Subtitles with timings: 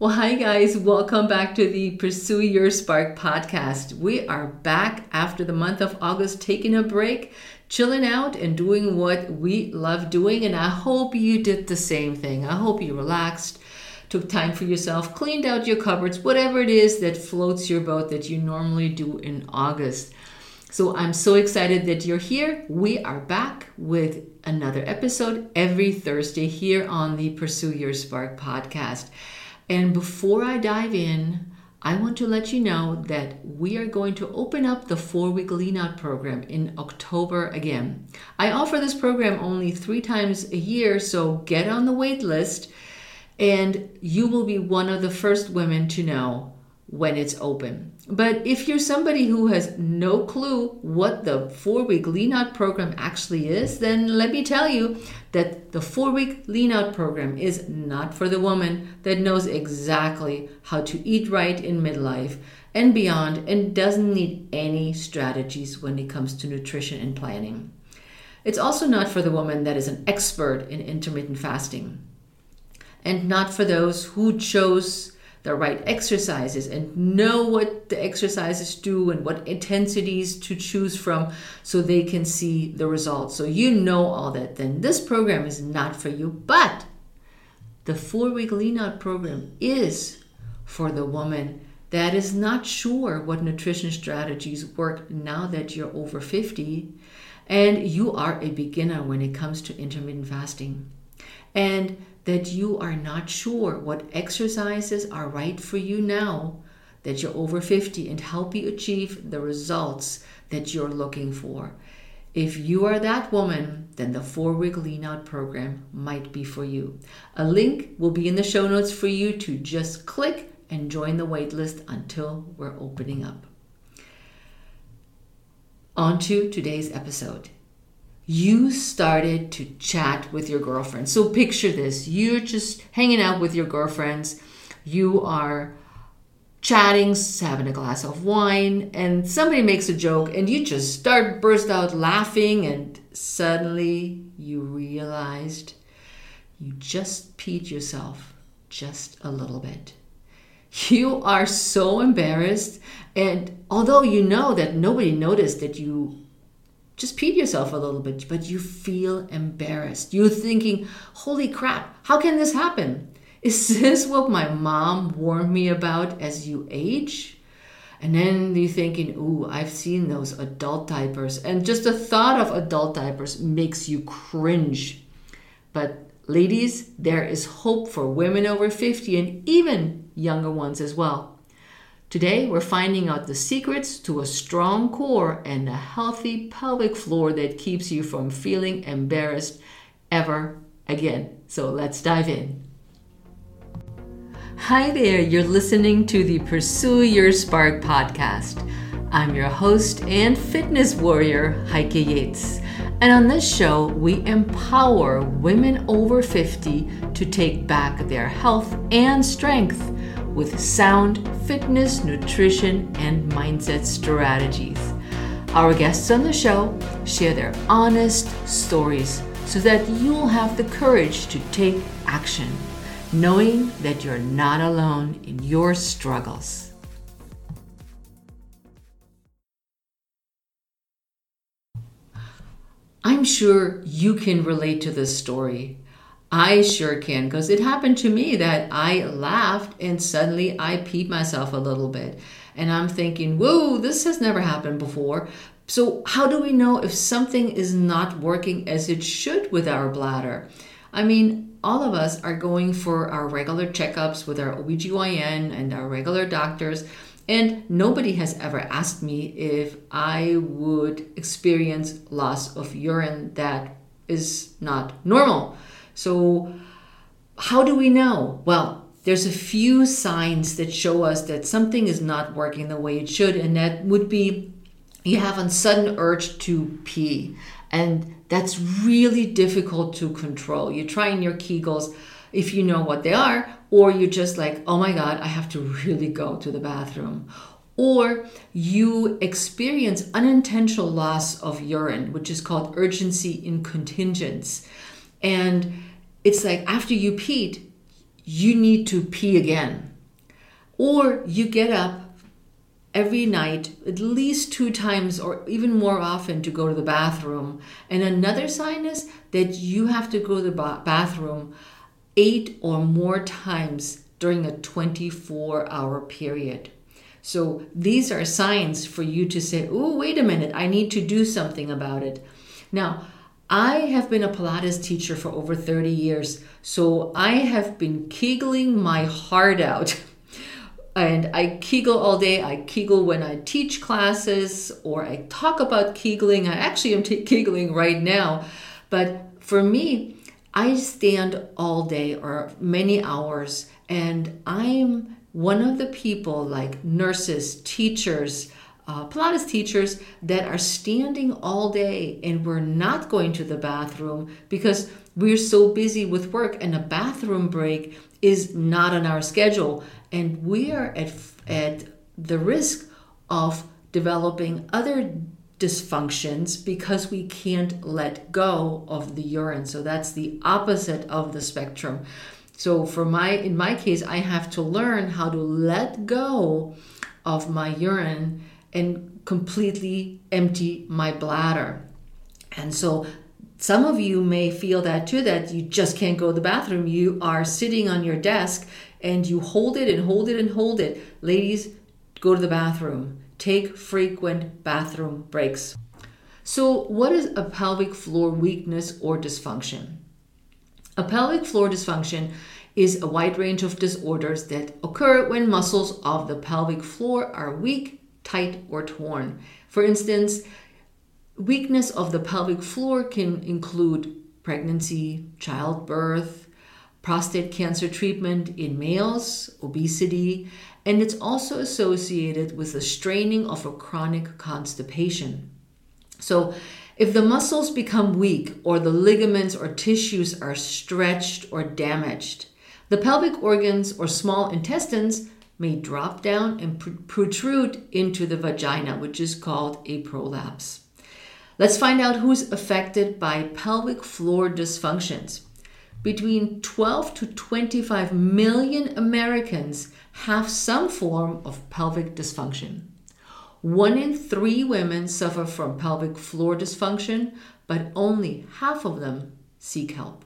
[0.00, 3.94] Well, hi guys, welcome back to the Pursue Your Spark podcast.
[3.94, 7.32] We are back after the month of August, taking a break,
[7.68, 10.44] chilling out, and doing what we love doing.
[10.44, 12.46] And I hope you did the same thing.
[12.46, 13.58] I hope you relaxed,
[14.08, 18.08] took time for yourself, cleaned out your cupboards, whatever it is that floats your boat
[18.10, 20.12] that you normally do in August.
[20.70, 22.64] So I'm so excited that you're here.
[22.68, 29.08] We are back with another episode every Thursday here on the Pursue Your Spark podcast.
[29.68, 34.14] And before I dive in, I want to let you know that we are going
[34.16, 38.06] to open up the four week lean out program in October again.
[38.38, 42.72] I offer this program only three times a year, so get on the wait list
[43.38, 46.57] and you will be one of the first women to know
[46.88, 47.92] when it's open.
[48.08, 52.94] But if you're somebody who has no clue what the four week lean out program
[52.96, 54.96] actually is, then let me tell you
[55.32, 60.48] that the four week lean out program is not for the woman that knows exactly
[60.62, 62.38] how to eat right in midlife
[62.74, 67.70] and beyond and doesn't need any strategies when it comes to nutrition and planning.
[68.44, 72.02] It's also not for the woman that is an expert in intermittent fasting
[73.04, 79.10] and not for those who chose the right exercises and know what the exercises do
[79.10, 83.36] and what intensities to choose from so they can see the results.
[83.36, 86.28] So you know all that, then this program is not for you.
[86.28, 86.86] But
[87.84, 90.22] the four week lean out program is
[90.64, 96.20] for the woman that is not sure what nutrition strategies work now that you're over
[96.20, 96.92] 50
[97.48, 100.90] and you are a beginner when it comes to intermittent fasting.
[101.54, 101.96] And
[102.28, 106.58] that you are not sure what exercises are right for you now
[107.02, 111.72] that you're over 50 and help you achieve the results that you're looking for.
[112.34, 116.66] If you are that woman, then the four week lean out program might be for
[116.66, 117.00] you.
[117.34, 121.16] A link will be in the show notes for you to just click and join
[121.16, 123.46] the waitlist until we're opening up.
[125.96, 127.48] On to today's episode
[128.30, 131.08] you started to chat with your girlfriend.
[131.08, 134.38] So picture this you're just hanging out with your girlfriends,
[134.84, 135.74] you are
[136.60, 141.40] chatting, having a glass of wine, and somebody makes a joke, and you just start
[141.40, 145.72] burst out laughing, and suddenly you realized
[146.60, 148.34] you just peed yourself
[148.68, 149.94] just a little bit.
[150.88, 152.78] You are so embarrassed,
[153.16, 156.26] and although you know that nobody noticed that you
[156.98, 160.12] just peed yourself a little bit, but you feel embarrassed.
[160.12, 163.14] You're thinking, holy crap, how can this happen?
[163.40, 167.38] Is this what my mom warned me about as you age?
[168.00, 171.38] And then you're thinking, ooh, I've seen those adult diapers.
[171.42, 175.04] And just the thought of adult diapers makes you cringe.
[175.72, 181.37] But ladies, there is hope for women over 50 and even younger ones as well.
[182.10, 187.34] Today, we're finding out the secrets to a strong core and a healthy pelvic floor
[187.34, 189.60] that keeps you from feeling embarrassed
[190.10, 190.58] ever
[190.88, 191.38] again.
[191.48, 192.64] So let's dive in.
[194.56, 198.66] Hi there, you're listening to the Pursue Your Spark podcast.
[199.12, 202.60] I'm your host and fitness warrior, Heike Yates.
[203.02, 209.24] And on this show, we empower women over 50 to take back their health and
[209.24, 209.94] strength
[210.38, 214.78] with sound fitness, nutrition, and mindset strategies.
[215.48, 221.26] Our guests on the show share their honest stories so that you'll have the courage
[221.26, 222.46] to take action,
[223.12, 226.72] knowing that you're not alone in your struggles.
[233.02, 235.77] I'm sure you can relate to this story.
[236.30, 241.08] I sure can because it happened to me that I laughed and suddenly I peed
[241.08, 242.18] myself a little bit.
[242.54, 245.28] And I'm thinking, whoa, this has never happened before.
[245.66, 249.90] So, how do we know if something is not working as it should with our
[249.90, 250.48] bladder?
[250.92, 255.74] I mean, all of us are going for our regular checkups with our OBGYN and
[255.74, 256.84] our regular doctors,
[257.28, 263.76] and nobody has ever asked me if I would experience loss of urine that
[264.08, 265.56] is not normal.
[265.98, 266.54] So,
[267.38, 268.40] how do we know?
[268.44, 273.00] Well, there's a few signs that show us that something is not working the way
[273.00, 274.52] it should, and that would be
[275.02, 277.36] you have a sudden urge to pee,
[277.72, 280.70] and that's really difficult to control.
[280.70, 281.96] You're trying your Kegels
[282.32, 285.48] if you know what they are, or you're just like, oh my God, I have
[285.48, 287.28] to really go to the bathroom.
[287.76, 294.64] Or you experience unintentional loss of urine, which is called urgency incontinence.
[295.22, 295.72] And
[296.28, 297.62] it's like after you peed,
[298.24, 299.84] you need to pee again.
[300.76, 301.94] or you get up
[302.94, 307.60] every night at least two times or even more often to go to the bathroom.
[307.90, 311.54] And another sign is that you have to go to the bathroom
[312.16, 316.70] eight or more times during a 24 hour period.
[317.22, 321.00] So these are signs for you to say, oh, wait a minute, I need to
[321.00, 322.24] do something about it.
[322.70, 323.06] Now,
[323.50, 328.76] I have been a Pilates teacher for over 30 years, so I have been kegling
[328.76, 329.98] my heart out.
[330.96, 332.42] and I kegel all day.
[332.42, 336.46] I kegel when I teach classes or I talk about kegling.
[336.46, 338.44] I actually am t- kegling right now.
[338.90, 340.16] But for me,
[340.52, 347.62] I stand all day or many hours, and I'm one of the people like nurses,
[347.62, 348.50] teachers,
[348.88, 354.34] uh, Pilates teachers that are standing all day and we're not going to the bathroom
[354.48, 359.84] because we're so busy with work and a bathroom break is not on our schedule.
[360.10, 361.12] And we are at,
[361.46, 361.84] at
[362.16, 362.88] the risk
[363.28, 365.12] of developing other
[365.60, 369.66] dysfunctions because we can't let go of the urine.
[369.66, 372.06] So that's the opposite of the spectrum.
[372.56, 376.74] So for my in my case i have to learn how to let go
[377.24, 381.82] of my urine and completely empty my bladder.
[382.56, 383.06] And so
[383.58, 386.86] some of you may feel that too, that you just can't go to the bathroom.
[386.86, 388.68] You are sitting on your desk
[389.00, 391.00] and you hold it and hold it and hold it.
[391.22, 391.68] Ladies,
[392.20, 393.20] go to the bathroom.
[393.38, 395.76] Take frequent bathroom breaks.
[396.44, 399.98] So, what is a pelvic floor weakness or dysfunction?
[400.96, 402.32] A pelvic floor dysfunction
[402.74, 407.54] is a wide range of disorders that occur when muscles of the pelvic floor are
[407.54, 407.97] weak
[408.28, 409.40] tight, or torn.
[409.68, 410.42] For instance,
[411.36, 416.46] weakness of the pelvic floor can include pregnancy, childbirth,
[417.00, 420.50] prostate cancer treatment in males, obesity,
[420.84, 425.50] and it's also associated with the straining of a chronic constipation.
[426.18, 426.54] So,
[426.96, 432.46] if the muscles become weak or the ligaments or tissues are stretched or damaged,
[432.88, 435.28] the pelvic organs or small intestines
[435.58, 436.78] may drop down and
[437.08, 440.80] protrude into the vagina, which is called a prolapse.
[441.58, 445.40] Let's find out who's affected by pelvic floor dysfunctions.
[446.02, 452.82] Between 12 to 25 million Americans have some form of pelvic dysfunction.
[453.60, 457.34] One in three women suffer from pelvic floor dysfunction,
[457.66, 460.24] but only half of them seek help.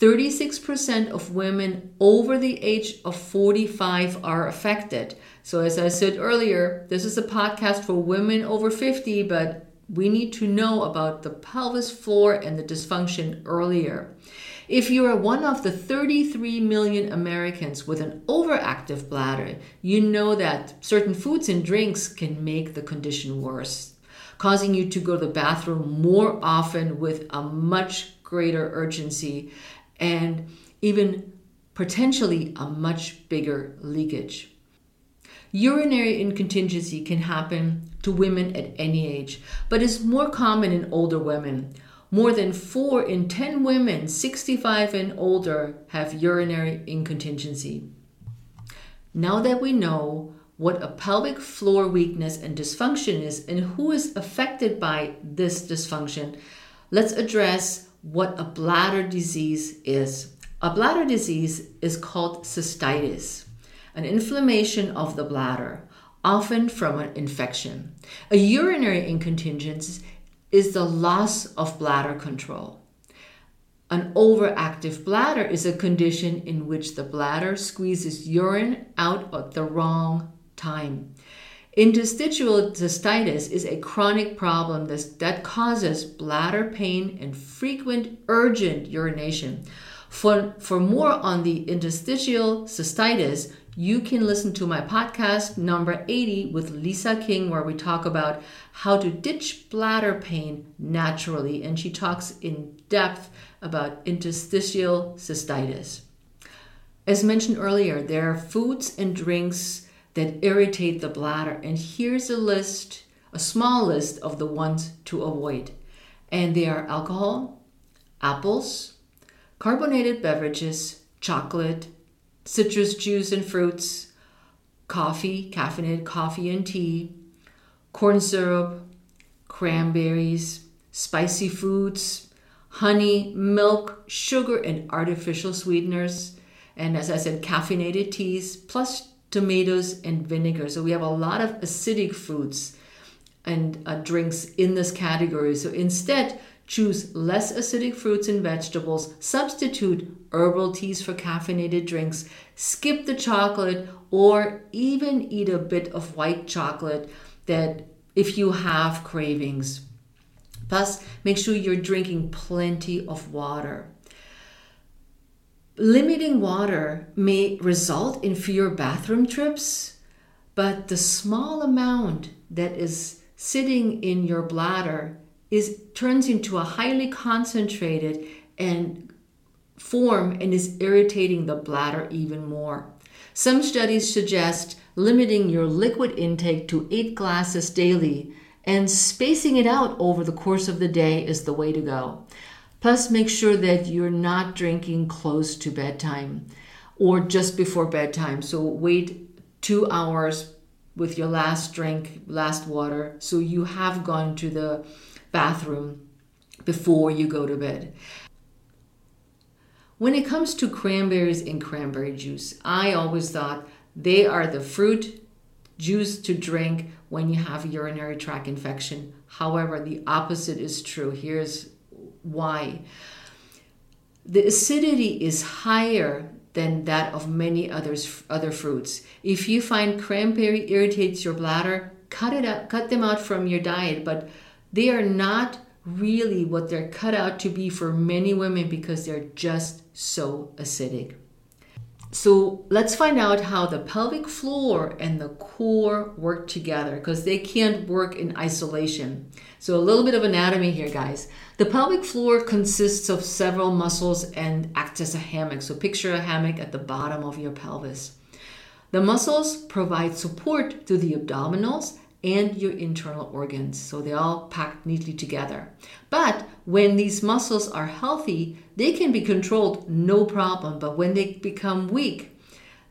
[0.00, 5.14] 36% of women over the age of 45 are affected.
[5.42, 10.08] So, as I said earlier, this is a podcast for women over 50, but we
[10.08, 14.14] need to know about the pelvis floor and the dysfunction earlier.
[14.68, 20.34] If you are one of the 33 million Americans with an overactive bladder, you know
[20.34, 23.94] that certain foods and drinks can make the condition worse,
[24.38, 29.52] causing you to go to the bathroom more often with a much greater urgency
[30.00, 30.48] and
[30.82, 31.32] even
[31.74, 34.50] potentially a much bigger leakage.
[35.52, 41.18] Urinary incontinency can happen to women at any age, but is more common in older
[41.18, 41.74] women.
[42.10, 47.88] More than 4 in 10 women 65 and older have urinary incontinency.
[49.14, 54.14] Now that we know what a pelvic floor weakness and dysfunction is and who is
[54.16, 56.38] affected by this dysfunction,
[56.90, 60.34] let's address what a bladder disease is.
[60.62, 63.46] A bladder disease is called cystitis,
[63.94, 65.88] an inflammation of the bladder,
[66.24, 67.94] often from an infection.
[68.30, 70.00] A urinary incontinence
[70.50, 72.80] is the loss of bladder control.
[73.90, 79.64] An overactive bladder is a condition in which the bladder squeezes urine out at the
[79.64, 81.14] wrong time.
[81.76, 89.62] Interstitial cystitis is a chronic problem that causes bladder pain and frequent urgent urination.
[90.08, 96.46] For, for more on the interstitial cystitis, you can listen to my podcast number 80
[96.46, 101.62] with Lisa King, where we talk about how to ditch bladder pain naturally.
[101.62, 103.30] And she talks in depth
[103.62, 106.00] about interstitial cystitis.
[107.06, 109.86] As mentioned earlier, there are foods and drinks
[110.20, 111.60] that irritate the bladder.
[111.62, 115.70] And here's a list, a small list of the ones to avoid.
[116.30, 117.62] And they are alcohol,
[118.20, 118.94] apples,
[119.58, 121.88] carbonated beverages, chocolate,
[122.44, 124.12] citrus juice and fruits,
[124.88, 127.14] coffee, caffeinated coffee and tea,
[127.92, 128.82] corn syrup,
[129.48, 132.32] cranberries, spicy foods,
[132.68, 136.36] honey, milk, sugar, and artificial sweeteners.
[136.76, 140.68] And as I said, caffeinated teas, plus tomatoes, and vinegar.
[140.68, 142.76] So we have a lot of acidic foods
[143.44, 145.54] and uh, drinks in this category.
[145.56, 153.06] So instead, choose less acidic fruits and vegetables, substitute herbal teas for caffeinated drinks, skip
[153.06, 157.10] the chocolate, or even eat a bit of white chocolate
[157.46, 159.82] that if you have cravings.
[160.68, 163.88] Plus, make sure you're drinking plenty of water.
[165.80, 169.96] Limiting water may result in fewer bathroom trips,
[170.54, 175.16] but the small amount that is sitting in your bladder
[175.50, 178.26] is turns into a highly concentrated
[178.58, 179.10] and
[179.78, 182.92] form and is irritating the bladder even more.
[183.32, 188.34] Some studies suggest limiting your liquid intake to 8 glasses daily
[188.64, 192.26] and spacing it out over the course of the day is the way to go.
[192.80, 196.46] Plus, make sure that you're not drinking close to bedtime
[196.96, 198.42] or just before bedtime.
[198.42, 200.54] So, wait two hours
[200.96, 204.84] with your last drink, last water, so you have gone to the
[205.32, 206.08] bathroom
[206.64, 207.94] before you go to bed.
[209.98, 215.22] When it comes to cranberries and cranberry juice, I always thought they are the fruit
[215.78, 219.12] juice to drink when you have urinary tract infection.
[219.26, 221.10] However, the opposite is true.
[221.10, 221.70] Here's
[222.22, 222.82] why.
[224.24, 229.02] The acidity is higher than that of many others other fruits.
[229.22, 233.60] If you find cranberry irritates your bladder, cut it out, cut them out from your
[233.60, 234.28] diet, but
[234.72, 239.24] they are not really what they're cut out to be for many women because they're
[239.34, 241.14] just so acidic.
[242.12, 247.38] So let's find out how the pelvic floor and the core work together because they
[247.38, 249.30] can't work in isolation.
[249.60, 251.28] So, a little bit of anatomy here, guys.
[251.58, 255.60] The pelvic floor consists of several muscles and acts as a hammock.
[255.60, 258.16] So, picture a hammock at the bottom of your pelvis.
[258.90, 263.78] The muscles provide support to the abdominals and your internal organs.
[263.78, 265.68] So they're all packed neatly together.
[266.08, 270.78] But when these muscles are healthy, they can be controlled no problem.
[270.78, 272.36] But when they become weak,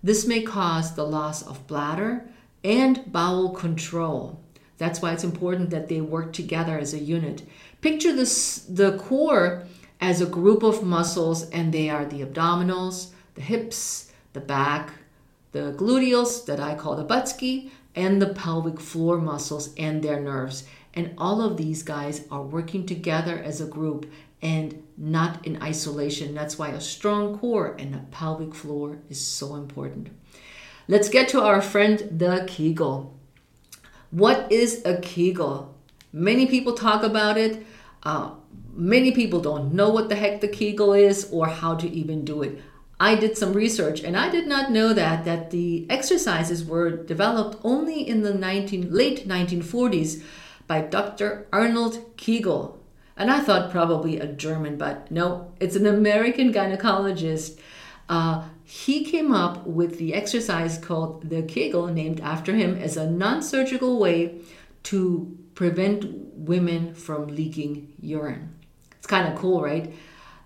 [0.02, 2.30] this may cause the loss of bladder
[2.64, 4.40] and bowel control.
[4.80, 7.44] That's why it's important that they work together as a unit.
[7.82, 9.68] Picture this, the core
[10.02, 14.94] as a group of muscles, and they are the abdominals, the hips, the back,
[15.52, 20.64] the gluteals that I call the buttski, and the pelvic floor muscles and their nerves.
[20.94, 24.10] And all of these guys are working together as a group
[24.42, 26.34] and not in isolation.
[26.34, 30.10] That's why a strong core and a pelvic floor is so important.
[30.88, 33.19] Let's get to our friend the Kegel.
[34.12, 35.76] What is a Kegel?
[36.12, 37.66] Many people talk about it.
[38.02, 38.32] Uh,
[38.74, 42.42] many people don't know what the heck the Kegel is or how to even do
[42.42, 42.60] it.
[43.00, 47.60] I did some research and I did not know that that the exercises were developed
[47.64, 50.22] only in the 19, late 1940s
[50.68, 51.48] by Dr.
[51.54, 52.80] Arnold Kegel.
[53.16, 57.60] And I thought probably a German, but no, it's an American gynecologist.
[58.08, 63.10] Uh, he came up with the exercise called the Kegel, named after him, as a
[63.10, 64.42] non surgical way
[64.84, 68.54] to prevent women from leaking urine.
[68.92, 69.92] It's kind of cool, right?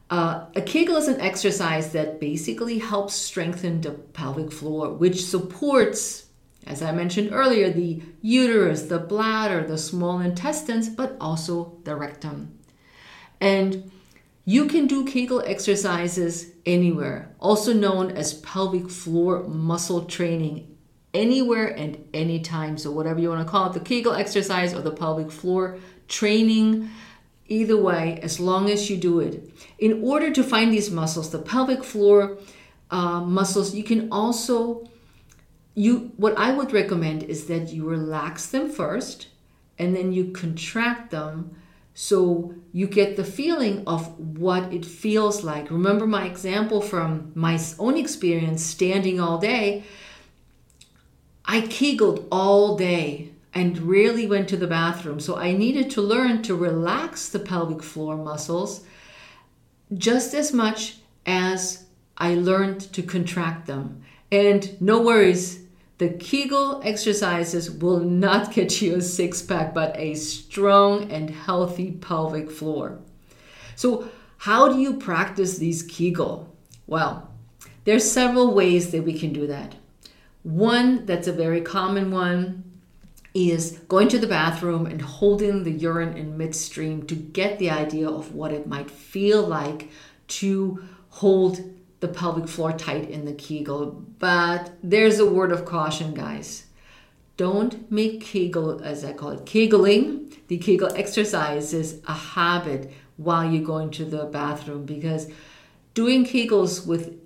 [0.10, 6.28] Uh, a Kegel is an exercise that basically helps strengthen the pelvic floor, which supports,
[6.66, 12.58] as I mentioned earlier, the uterus, the bladder, the small intestines, but also the rectum.
[13.42, 13.92] And
[14.46, 20.76] you can do Kegel exercises anywhere, also known as pelvic floor muscle training,
[21.14, 22.78] anywhere and anytime.
[22.78, 26.90] So, whatever you want to call it, the Kegel exercise or the pelvic floor training
[27.48, 29.52] Either way, as long as you do it.
[29.78, 32.38] In order to find these muscles, the pelvic floor
[32.90, 34.90] uh, muscles, you can also
[35.76, 39.28] you what I would recommend is that you relax them first
[39.80, 41.56] and then you contract them
[41.94, 45.70] so you get the feeling of what it feels like.
[45.70, 49.84] Remember my example from my own experience standing all day.
[51.46, 55.20] I kegled all day and rarely went to the bathroom.
[55.20, 58.84] So I needed to learn to relax the pelvic floor muscles
[59.96, 61.86] just as much as
[62.18, 64.04] I learned to contract them.
[64.32, 65.63] And no worries,
[66.04, 71.92] the Kegel exercises will not get you a six pack, but a strong and healthy
[71.92, 73.00] pelvic floor.
[73.78, 76.54] So, how do you practice these Kegel?
[76.88, 77.30] Well,
[77.86, 79.76] there's several ways that we can do that.
[80.44, 82.66] One that's a very common one
[83.34, 88.10] is going to the bathroom and holding the urine in midstream to get the idea
[88.10, 89.90] of what it might feel like
[90.28, 91.62] to hold
[92.04, 94.04] the pelvic floor tight in the Kegel.
[94.20, 96.66] But there's a word of caution, guys.
[97.38, 103.64] Don't make Kegel, as I call it, Kegeling, the Kegel exercises, a habit while you're
[103.64, 105.32] going to the bathroom because
[105.94, 107.18] doing Kegels with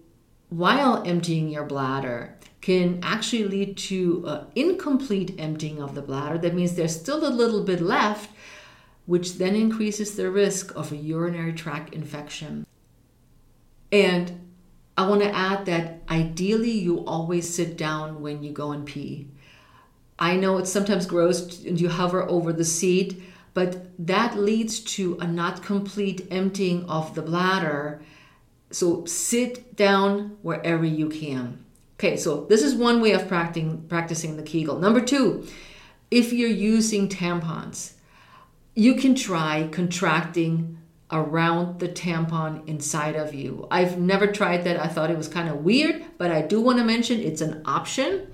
[0.50, 6.38] while emptying your bladder can actually lead to an incomplete emptying of the bladder.
[6.38, 8.30] That means there's still a little bit left,
[9.08, 12.68] which then increases the risk of a urinary tract infection.
[13.92, 14.47] And
[14.98, 19.28] I want to add that ideally you always sit down when you go and pee.
[20.18, 23.22] I know it's sometimes gross and you hover over the seat,
[23.54, 28.02] but that leads to a not complete emptying of the bladder.
[28.72, 31.64] So sit down wherever you can.
[32.00, 34.80] Okay, so this is one way of practicing practicing the Kegel.
[34.80, 35.48] Number two,
[36.10, 37.94] if you're using tampons,
[38.76, 40.77] you can try contracting
[41.12, 43.68] around the tampon inside of you.
[43.72, 44.80] I've never tried that.
[44.80, 47.62] I thought it was kind of weird, but I do want to mention it's an
[47.66, 48.28] option.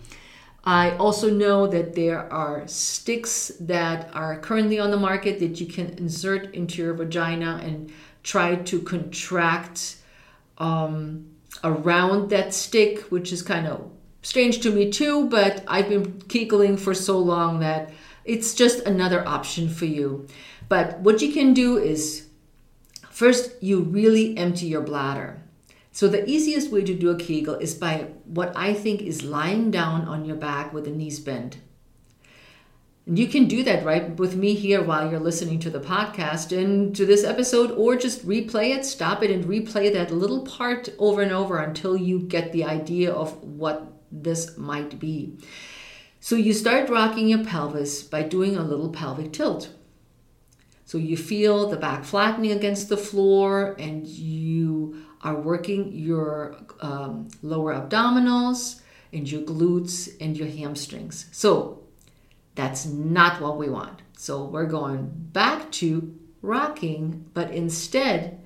[0.65, 5.67] I also know that there are sticks that are currently on the market that you
[5.67, 7.91] can insert into your vagina and
[8.23, 9.97] try to contract
[10.57, 11.27] um,
[11.63, 16.79] around that stick, which is kind of strange to me too, but I've been kegeling
[16.79, 17.91] for so long that
[18.25, 20.27] it's just another option for you.
[20.69, 22.29] But what you can do is
[23.23, 25.41] first, you really empty your bladder.
[25.93, 29.71] So the easiest way to do a Kegel is by what I think is lying
[29.71, 31.59] down on your back with the knees bent.
[33.05, 36.51] And you can do that right with me here while you're listening to the podcast
[36.51, 40.89] and to this episode, or just replay it, stop it, and replay that little part
[40.99, 45.37] over and over until you get the idea of what this might be.
[46.19, 49.69] So you start rocking your pelvis by doing a little pelvic tilt.
[50.93, 57.29] So you feel the back flattening against the floor and you are working your um,
[57.41, 58.79] lower abdominals
[59.11, 61.29] and your glutes and your hamstrings.
[61.31, 61.81] So
[62.53, 64.03] that's not what we want.
[64.19, 68.39] So we're going back to rocking, but instead,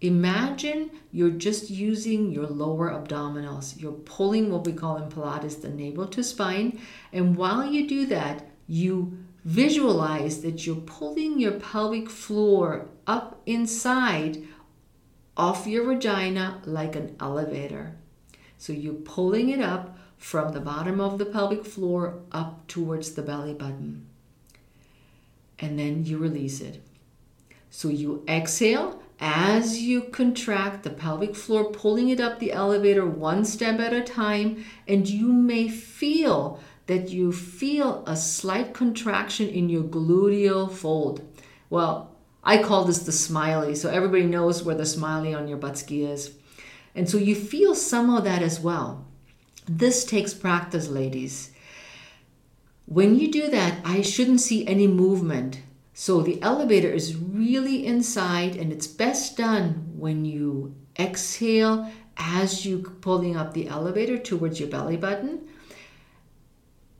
[0.00, 3.80] imagine you're just using your lower abdominals.
[3.80, 6.80] You're pulling what we call in Pilates the navel to spine.
[7.12, 14.42] And while you do that, you visualize that you're pulling your pelvic floor up inside
[15.36, 17.96] off your vagina like an elevator.
[18.56, 23.22] So you're pulling it up from the bottom of the pelvic floor up towards the
[23.22, 24.06] belly button.
[25.58, 26.82] And then you release it.
[27.68, 33.44] So you exhale as you contract the pelvic floor, pulling it up the elevator one
[33.44, 39.68] step at a time, and you may feel that you feel a slight contraction in
[39.68, 41.22] your gluteal fold.
[41.70, 43.74] Well, I call this the smiley.
[43.74, 46.34] So everybody knows where the smiley on your butt ski is.
[46.94, 49.06] And so you feel some of that as well.
[49.66, 51.50] This takes practice, ladies.
[52.86, 55.62] When you do that, I shouldn't see any movement.
[55.94, 62.78] So the elevator is really inside, and it's best done when you exhale as you
[63.00, 65.48] pulling up the elevator towards your belly button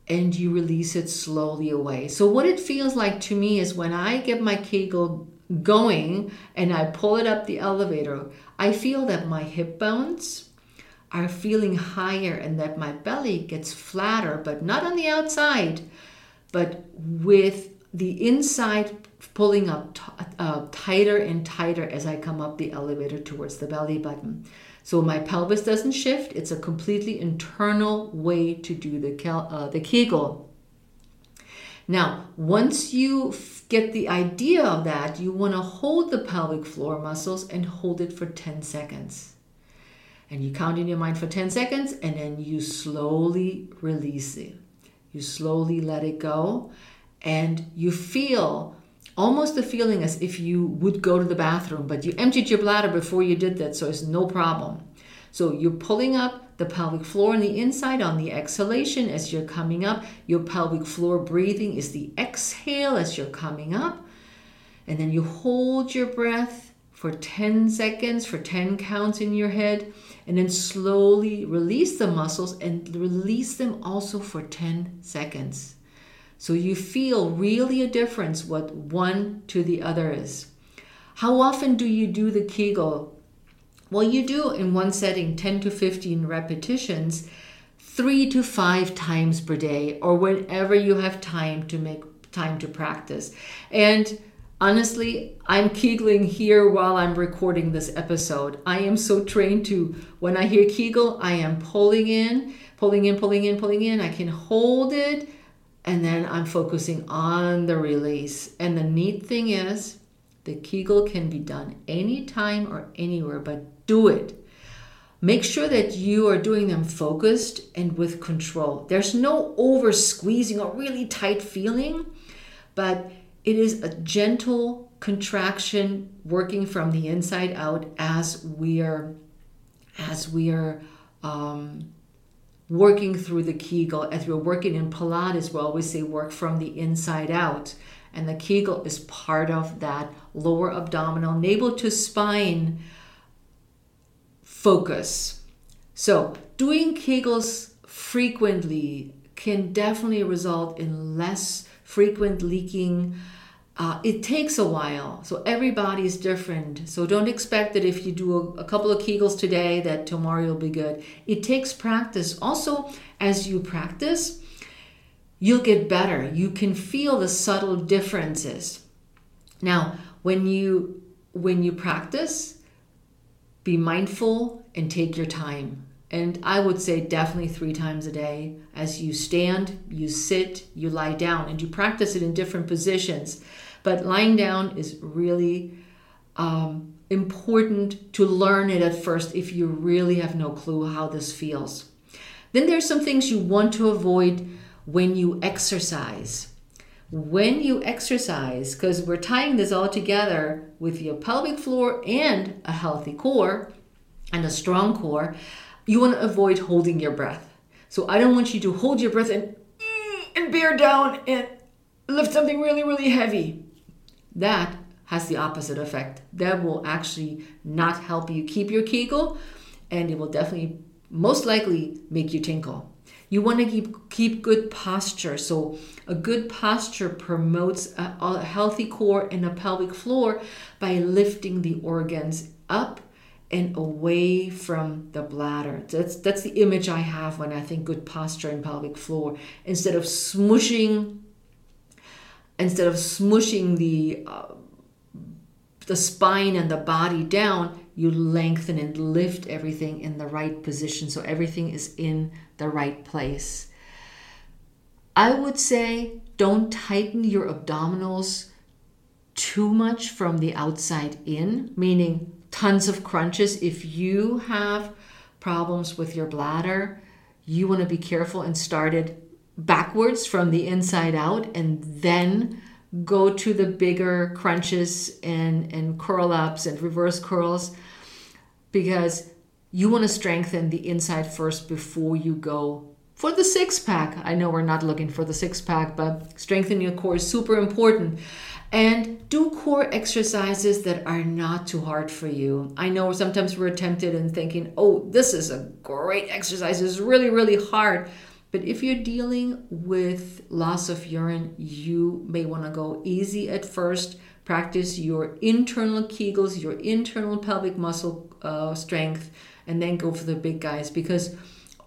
[0.07, 2.07] and you release it slowly away.
[2.07, 5.27] So what it feels like to me is when I get my Kegel
[5.63, 10.49] going and I pull it up the elevator, I feel that my hip bones
[11.11, 15.81] are feeling higher and that my belly gets flatter, but not on the outside,
[16.51, 18.95] but with the inside
[19.33, 20.01] pulling up t-
[20.39, 24.45] uh, tighter and tighter as I come up the elevator towards the belly button.
[24.85, 26.33] So my pelvis doesn't shift.
[26.33, 30.47] It's a completely internal way to do the, uh, the Kegel.
[31.87, 33.33] Now, once you
[33.67, 37.99] get the idea of that, you want to hold the pelvic floor muscles and hold
[37.99, 39.33] it for 10 seconds.
[40.29, 44.53] And you count in your mind for 10 seconds and then you slowly release it.
[45.13, 46.71] You slowly let it go
[47.23, 48.75] and you feel
[49.17, 52.59] almost the feeling as if you would go to the bathroom, but you emptied your
[52.59, 54.83] bladder before you did that, so it's no problem.
[55.31, 59.43] So you're pulling up the pelvic floor on the inside on the exhalation as you're
[59.43, 60.05] coming up.
[60.27, 64.05] Your pelvic floor breathing is the exhale as you're coming up.
[64.87, 69.93] And then you hold your breath for 10 seconds, for 10 counts in your head,
[70.25, 75.75] and then slowly release the muscles and release them also for 10 seconds.
[76.37, 80.47] So you feel really a difference what one to the other is.
[81.15, 83.15] How often do you do the Kegel
[83.91, 87.29] well, you do in one setting 10 to 15 repetitions,
[87.79, 92.67] three to five times per day, or whenever you have time to make time to
[92.67, 93.31] practice.
[93.71, 94.19] And
[94.61, 98.57] Honestly, I'm kegling here while I'm recording this episode.
[98.65, 103.19] I am so trained to, when I hear kegel, I am pulling in, pulling in,
[103.19, 103.99] pulling in, pulling in.
[103.99, 105.27] I can hold it,
[105.85, 108.55] and then I'm focusing on the release.
[108.59, 109.99] And the neat thing is,
[110.43, 114.45] the kegel can be done anytime or anywhere, but do it.
[115.21, 118.85] Make sure that you are doing them focused and with control.
[118.89, 122.05] There's no over squeezing or really tight feeling,
[122.73, 123.11] but
[123.43, 129.13] it is a gentle contraction working from the inside out as we are
[129.97, 130.81] as we are
[131.23, 131.93] um,
[132.69, 134.03] working through the Kegel.
[134.11, 137.75] As we're working in Pilates, we always say work from the inside out.
[138.13, 142.79] And the Kegel is part of that lower abdominal, navel to spine
[144.41, 145.41] focus.
[145.93, 153.15] So, doing Kegels frequently can definitely result in less frequent leaking.
[153.77, 156.87] Uh, it takes a while, so everybody is different.
[156.87, 160.45] So don't expect that if you do a, a couple of Kegels today, that tomorrow
[160.45, 161.03] you'll be good.
[161.27, 162.39] It takes practice.
[162.41, 164.39] Also, as you practice,
[165.39, 166.31] you'll get better.
[166.33, 168.85] You can feel the subtle differences.
[169.61, 171.01] Now, when you
[171.33, 172.59] when you practice,
[173.65, 175.85] be mindful and take your time.
[176.11, 178.55] And I would say definitely three times a day.
[178.73, 183.43] As you stand, you sit, you lie down, and you practice it in different positions.
[183.85, 185.77] But lying down is really
[186.37, 191.31] um, important to learn it at first if you really have no clue how this
[191.31, 191.91] feels.
[192.51, 194.49] Then there's some things you want to avoid
[194.87, 196.47] when you exercise.
[197.11, 202.71] When you exercise, because we're tying this all together with your pelvic floor and a
[202.71, 203.71] healthy core
[204.33, 205.35] and a strong core,
[205.85, 207.53] you want to avoid holding your breath.
[207.89, 209.55] So I don't want you to hold your breath and
[210.35, 211.47] and bear down and
[212.07, 213.64] lift something really really heavy.
[214.35, 216.21] That has the opposite effect.
[216.33, 219.37] That will actually not help you keep your kegel
[219.91, 222.91] and it will definitely most likely make you tinkle.
[223.29, 225.37] You want to keep keep good posture.
[225.37, 230.41] So a good posture promotes a, a healthy core and a pelvic floor
[230.79, 233.01] by lifting the organs up
[233.51, 235.83] and away from the bladder.
[235.87, 239.37] That's that's the image I have when I think good posture and pelvic floor.
[239.65, 241.19] Instead of smushing,
[242.57, 244.53] instead of smushing the uh,
[245.85, 251.09] the spine and the body down, you lengthen and lift everything in the right position
[251.09, 253.67] so everything is in the right place.
[255.15, 258.49] I would say don't tighten your abdominals
[259.35, 263.61] too much from the outside in, meaning tons of crunches.
[263.61, 264.93] If you have
[265.39, 267.01] problems with your bladder,
[267.45, 269.24] you want to be careful and start it
[269.57, 272.61] backwards from the inside out and then
[273.03, 277.75] go to the bigger crunches and, and curl ups and reverse curls
[278.71, 279.29] because
[279.71, 284.17] you want to strengthen the inside first before you go for the six pack.
[284.23, 287.57] I know we're not looking for the six pack, but strengthening your core is super
[287.57, 288.19] important.
[288.71, 292.73] And do core exercises that are not too hard for you.
[292.75, 297.29] I know sometimes we're tempted and thinking, oh, this is a great exercise, it's really,
[297.29, 298.09] really hard.
[298.55, 303.65] But if you're dealing with loss of urine, you may want to go easy at
[303.65, 304.17] first.
[304.45, 309.29] Practice your internal Kegels, your internal pelvic muscle uh, strength,
[309.67, 311.35] and then go for the big guys because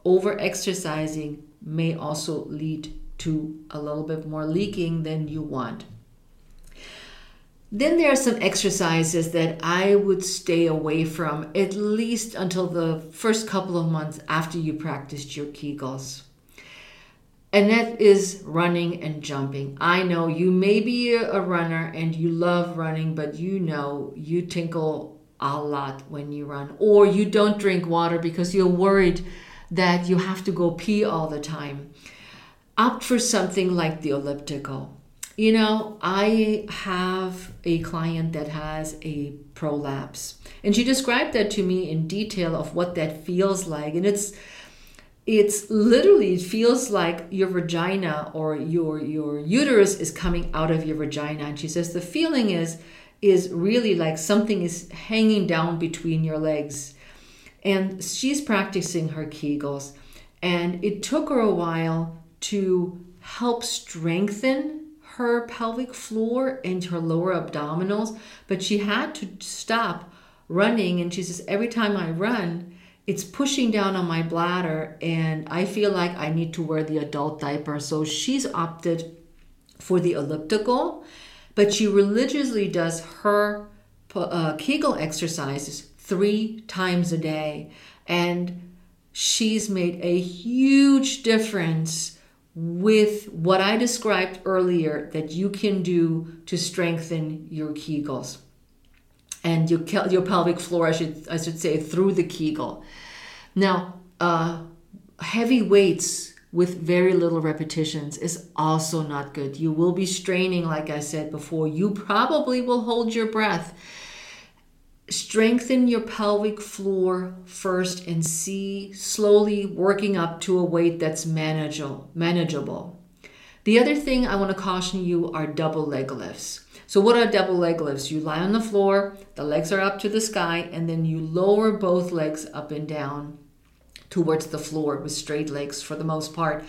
[0.05, 5.87] over exercising may also lead to a little bit more leaking than you want.
[7.73, 13.01] Then there are some exercises that I would stay away from at least until the
[13.11, 16.25] first couple of months after you practiced your Kegels
[17.53, 19.77] and that is running and jumping.
[19.81, 24.43] I know you may be a runner and you love running, but you know you
[24.43, 29.25] tinkle a lot when you run, or you don't drink water because you're worried
[29.71, 31.91] that you have to go pee all the time.
[32.77, 34.97] Opt for something like the elliptical.
[35.37, 41.63] You know, I have a client that has a prolapse, and she described that to
[41.63, 44.33] me in detail of what that feels like, and it's
[45.29, 50.87] it's literally it feels like your vagina or your your uterus is coming out of
[50.87, 51.45] your vagina.
[51.45, 52.79] And she says the feeling is
[53.21, 56.95] is really like something is hanging down between your legs.
[57.63, 59.93] And she's practicing her kegels.
[60.41, 62.17] And it took her a while
[62.53, 68.19] to help strengthen her pelvic floor and her lower abdominals.
[68.47, 70.11] But she had to stop
[70.49, 71.03] running.
[71.03, 72.78] And she says every time i run
[73.09, 76.99] it's pushing down on my bladder and I feel like I need to wear the
[76.99, 77.81] adult diaper.
[77.81, 79.17] So she's opted
[79.79, 81.05] for the elliptical
[81.55, 83.67] but she religiously does her
[84.15, 87.71] uh, Kegel exercises three times a day.
[88.07, 88.77] And
[89.11, 92.19] she's made a huge difference
[92.55, 98.39] with what I described earlier that you can do to strengthen your Kegels
[99.49, 102.85] and your, your pelvic floor, I should, I should say, through the Kegel.
[103.55, 104.63] Now, uh,
[105.21, 109.57] heavy weights with very little repetitions is also not good.
[109.57, 111.67] You will be straining, like I said before.
[111.69, 113.75] You probably will hold your breath
[115.11, 122.11] strengthen your pelvic floor first and see slowly working up to a weight that's manageable
[122.15, 123.01] manageable
[123.65, 127.31] the other thing i want to caution you are double leg lifts so what are
[127.31, 130.69] double leg lifts you lie on the floor the legs are up to the sky
[130.73, 133.39] and then you lower both legs up and down
[134.11, 136.65] towards the floor with straight legs for the most part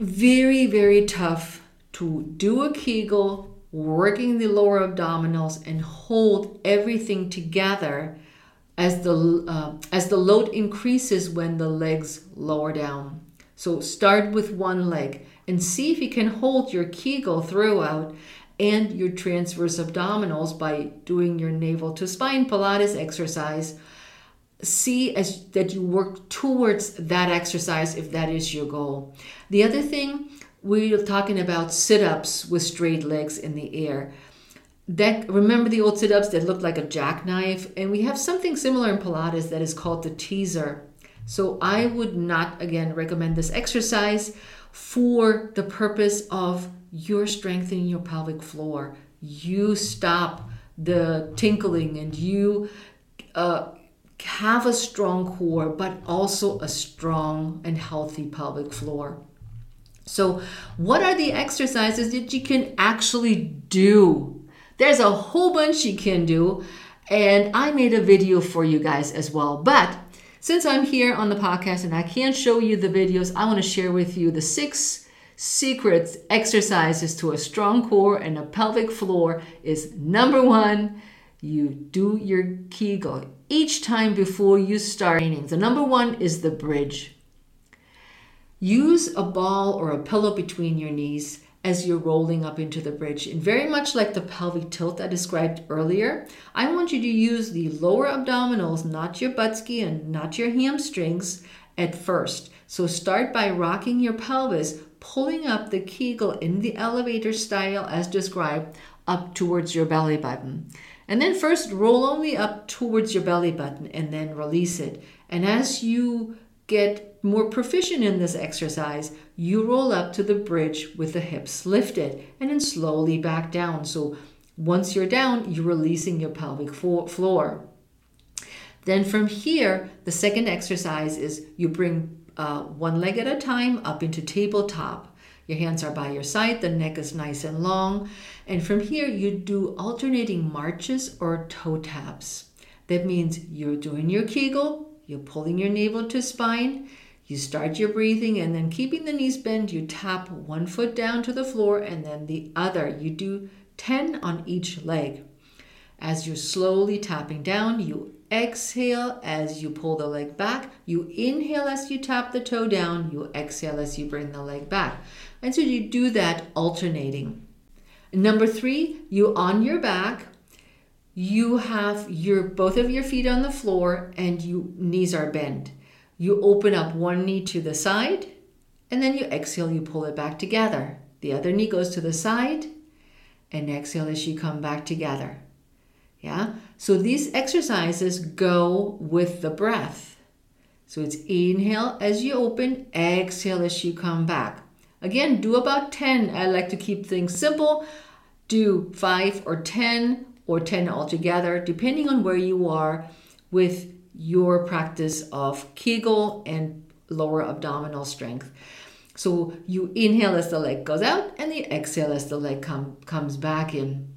[0.00, 1.60] very very tough
[1.92, 8.16] to do a kegel working the lower abdominals and hold everything together
[8.76, 13.20] as the uh, as the load increases when the legs lower down.
[13.56, 18.14] So start with one leg and see if you can hold your Kegel throughout
[18.62, 23.76] and your transverse abdominals by doing your navel to spine Pilates exercise.
[24.62, 29.16] See as that you work towards that exercise if that is your goal.
[29.50, 30.30] The other thing
[30.62, 34.12] we're talking about sit-ups with straight legs in the air
[34.86, 38.90] that remember the old sit-ups that looked like a jackknife and we have something similar
[38.90, 40.82] in pilates that is called the teaser
[41.24, 44.36] so i would not again recommend this exercise
[44.70, 52.68] for the purpose of your strengthening your pelvic floor you stop the tinkling and you
[53.34, 53.70] uh,
[54.22, 59.18] have a strong core but also a strong and healthy pelvic floor
[60.04, 60.42] so,
[60.76, 64.44] what are the exercises that you can actually do?
[64.78, 66.64] There's a whole bunch you can do,
[67.08, 69.58] and I made a video for you guys as well.
[69.58, 69.96] But
[70.40, 73.62] since I'm here on the podcast and I can't show you the videos, I want
[73.62, 75.08] to share with you the six
[75.42, 81.02] secret exercises to a strong core and a pelvic floor is number one,
[81.40, 85.48] you do your Kegel each time before you start training.
[85.48, 87.16] The number one is the bridge.
[88.60, 92.92] Use a ball or a pillow between your knees as you're rolling up into the
[92.92, 93.26] bridge.
[93.26, 97.50] And very much like the pelvic tilt I described earlier, I want you to use
[97.50, 101.42] the lower abdominals, not your buttski and not your hamstrings
[101.76, 102.52] at first.
[102.68, 108.06] So start by rocking your pelvis, pulling up the Kegel in the elevator style as
[108.06, 110.70] described up towards your belly button.
[111.08, 115.02] And then first roll only up towards your belly button and then release it.
[115.28, 116.36] And as you
[116.68, 121.66] get more proficient in this exercise, you roll up to the bridge with the hips
[121.66, 123.84] lifted and then slowly back down.
[123.84, 124.16] So
[124.56, 127.66] once you're down, you're releasing your pelvic floor.
[128.84, 133.80] Then from here, the second exercise is you bring uh, one leg at a time
[133.84, 135.16] up into tabletop.
[135.46, 138.10] Your hands are by your side, the neck is nice and long.
[138.48, 142.46] And from here, you do alternating marches or toe taps.
[142.88, 146.88] That means you're doing your Kegel, you're pulling your navel to spine.
[147.26, 151.22] You start your breathing and then keeping the knees bent, you tap one foot down
[151.22, 152.88] to the floor and then the other.
[152.88, 155.22] You do 10 on each leg.
[156.00, 160.70] As you're slowly tapping down, you exhale as you pull the leg back.
[160.86, 163.10] You inhale as you tap the toe down.
[163.12, 165.02] You exhale as you bring the leg back.
[165.42, 167.46] And so you do that alternating.
[168.12, 170.26] Number three, you on your back
[171.14, 175.72] you have your both of your feet on the floor and you knees are bent.
[176.16, 178.26] You open up one knee to the side
[178.90, 180.98] and then you exhale, you pull it back together.
[181.20, 182.66] The other knee goes to the side
[183.50, 185.38] and exhale as you come back together.
[186.22, 186.54] Yeah?
[186.78, 190.16] So these exercises go with the breath.
[190.86, 194.62] So it's inhale as you open, exhale as you come back.
[195.00, 196.34] Again, do about 10.
[196.34, 197.84] I like to keep things simple.
[198.46, 203.06] Do 5 or 10 or 10 altogether, depending on where you are
[203.50, 208.50] with your practice of Kegel and lower abdominal strength.
[209.16, 212.96] So you inhale as the leg goes out and you exhale as the leg com-
[213.04, 214.08] comes back in.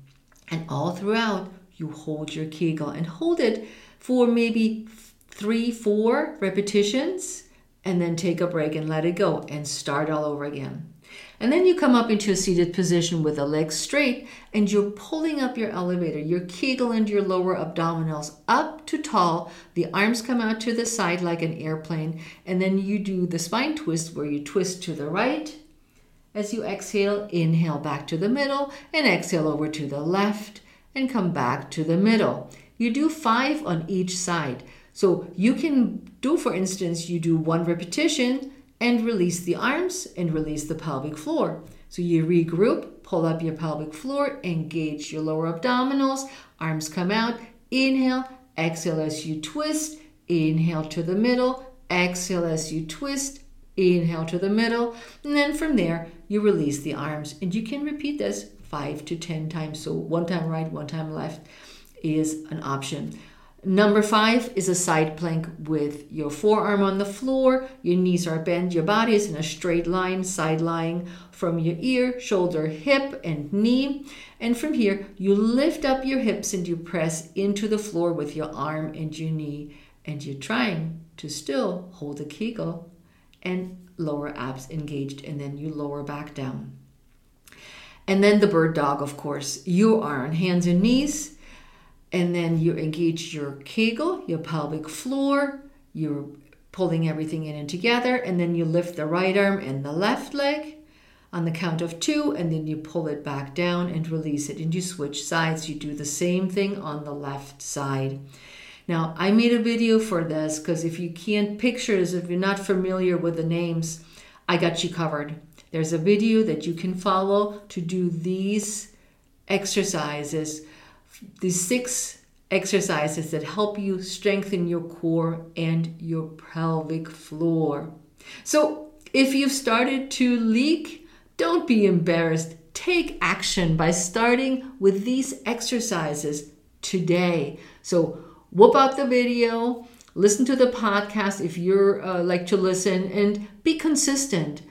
[0.49, 3.67] And all throughout, you hold your Kegel and hold it
[3.99, 4.87] for maybe
[5.29, 7.43] three, four repetitions,
[7.83, 10.91] and then take a break and let it go and start all over again.
[11.39, 14.91] And then you come up into a seated position with the legs straight and you're
[14.91, 16.19] pulling up your elevator.
[16.19, 19.51] Your Kegel and your lower abdominals up to tall.
[19.73, 22.21] The arms come out to the side like an airplane.
[22.45, 25.55] And then you do the spine twist where you twist to the right
[26.33, 30.61] As you exhale, inhale back to the middle and exhale over to the left
[30.95, 32.49] and come back to the middle.
[32.77, 34.63] You do five on each side.
[34.93, 40.33] So you can do, for instance, you do one repetition and release the arms and
[40.33, 41.63] release the pelvic floor.
[41.89, 46.29] So you regroup, pull up your pelvic floor, engage your lower abdominals,
[46.59, 47.39] arms come out,
[47.71, 48.27] inhale,
[48.57, 53.41] exhale as you twist, inhale to the middle, exhale as you twist,
[53.77, 57.35] inhale to the middle, and then from there you release the arms.
[57.41, 59.79] And you can repeat this five to 10 times.
[59.79, 61.47] So one time right, one time left
[62.03, 63.17] is an option.
[63.63, 68.37] Number five is a side plank with your forearm on the floor, your knees are
[68.37, 73.21] bent, your body is in a straight line, side lying from your ear, shoulder, hip,
[73.23, 74.05] and knee.
[74.41, 78.35] And from here, you lift up your hips and you press into the floor with
[78.35, 79.77] your arm and your knee.
[80.03, 82.91] And you're trying to still hold the kegel
[83.41, 86.73] and lower abs engaged, and then you lower back down.
[88.07, 89.65] And then the bird dog, of course.
[89.65, 91.35] You are on hands and knees
[92.15, 95.61] and then you engage your kegel, your pelvic floor,
[95.93, 96.25] you're
[96.71, 100.33] pulling everything in and together, and then you lift the right arm and the left
[100.33, 100.77] leg
[101.33, 104.59] on the count of two, and then you pull it back down and release it.
[104.59, 105.67] And you switch sides.
[105.67, 108.21] You do the same thing on the left side.
[108.87, 112.39] Now, I made a video for this because if you can't picture this, if you're
[112.39, 114.05] not familiar with the names,
[114.47, 115.35] I got you covered.
[115.75, 118.93] There's a video that you can follow to do these
[119.49, 120.61] exercises
[121.41, 127.91] these six exercises that help you strengthen your core and your pelvic floor.
[128.45, 132.55] So, if you've started to leak, don't be embarrassed.
[132.73, 137.59] Take action by starting with these exercises today.
[137.81, 143.11] So, whoop out the video, listen to the podcast if you're uh, like to listen,
[143.11, 144.61] and be consistent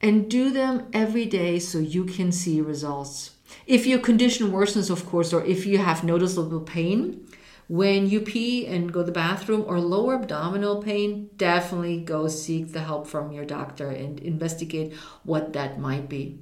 [0.00, 3.32] and do them every day so you can see results.
[3.66, 7.26] If your condition worsens, of course, or if you have noticeable pain
[7.68, 12.72] when you pee and go to the bathroom or lower abdominal pain, definitely go seek
[12.72, 14.92] the help from your doctor and investigate
[15.24, 16.38] what that might be.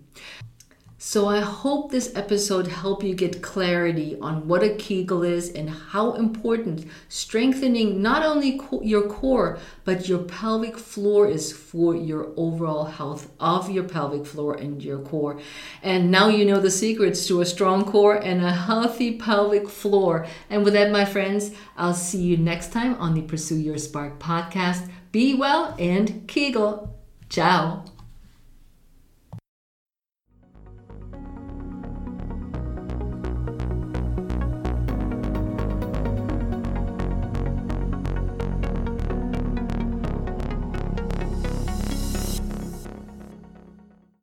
[1.06, 5.68] So I hope this episode helped you get clarity on what a Kegel is and
[5.68, 12.32] how important strengthening not only co- your core but your pelvic floor is for your
[12.38, 15.38] overall health of your pelvic floor and your core.
[15.82, 20.26] And now you know the secrets to a strong core and a healthy pelvic floor.
[20.48, 24.18] And with that, my friends, I'll see you next time on the Pursue Your Spark
[24.18, 24.88] podcast.
[25.12, 26.98] Be well and Kegel.
[27.28, 27.84] Ciao.